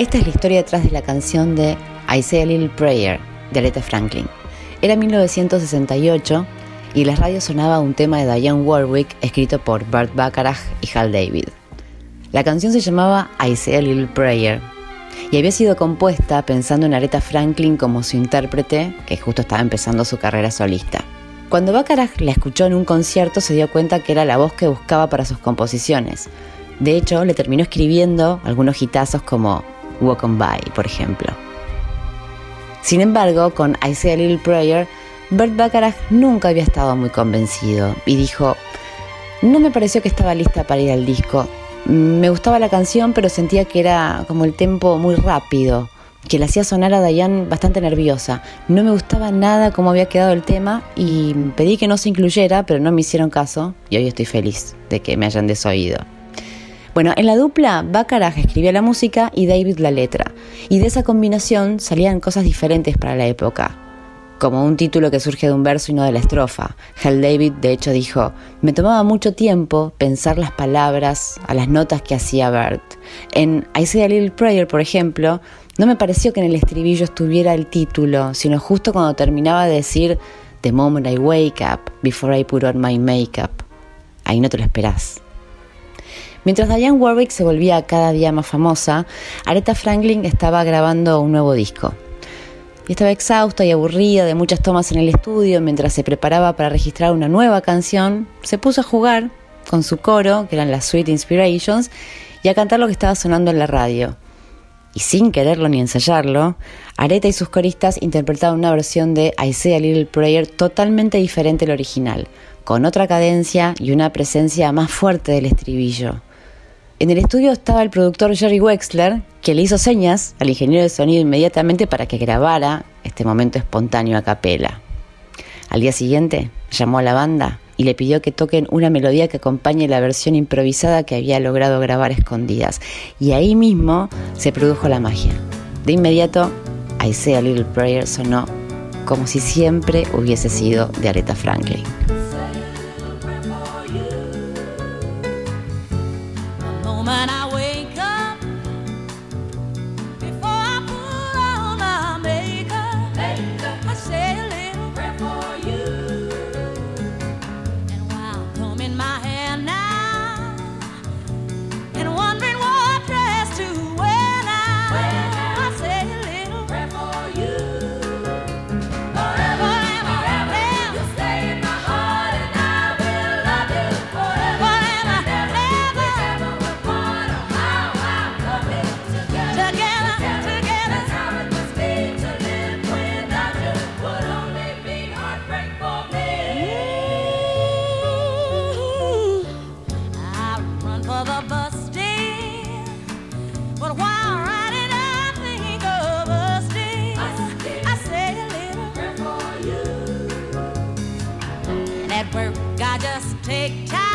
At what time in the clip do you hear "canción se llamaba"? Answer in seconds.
12.42-13.30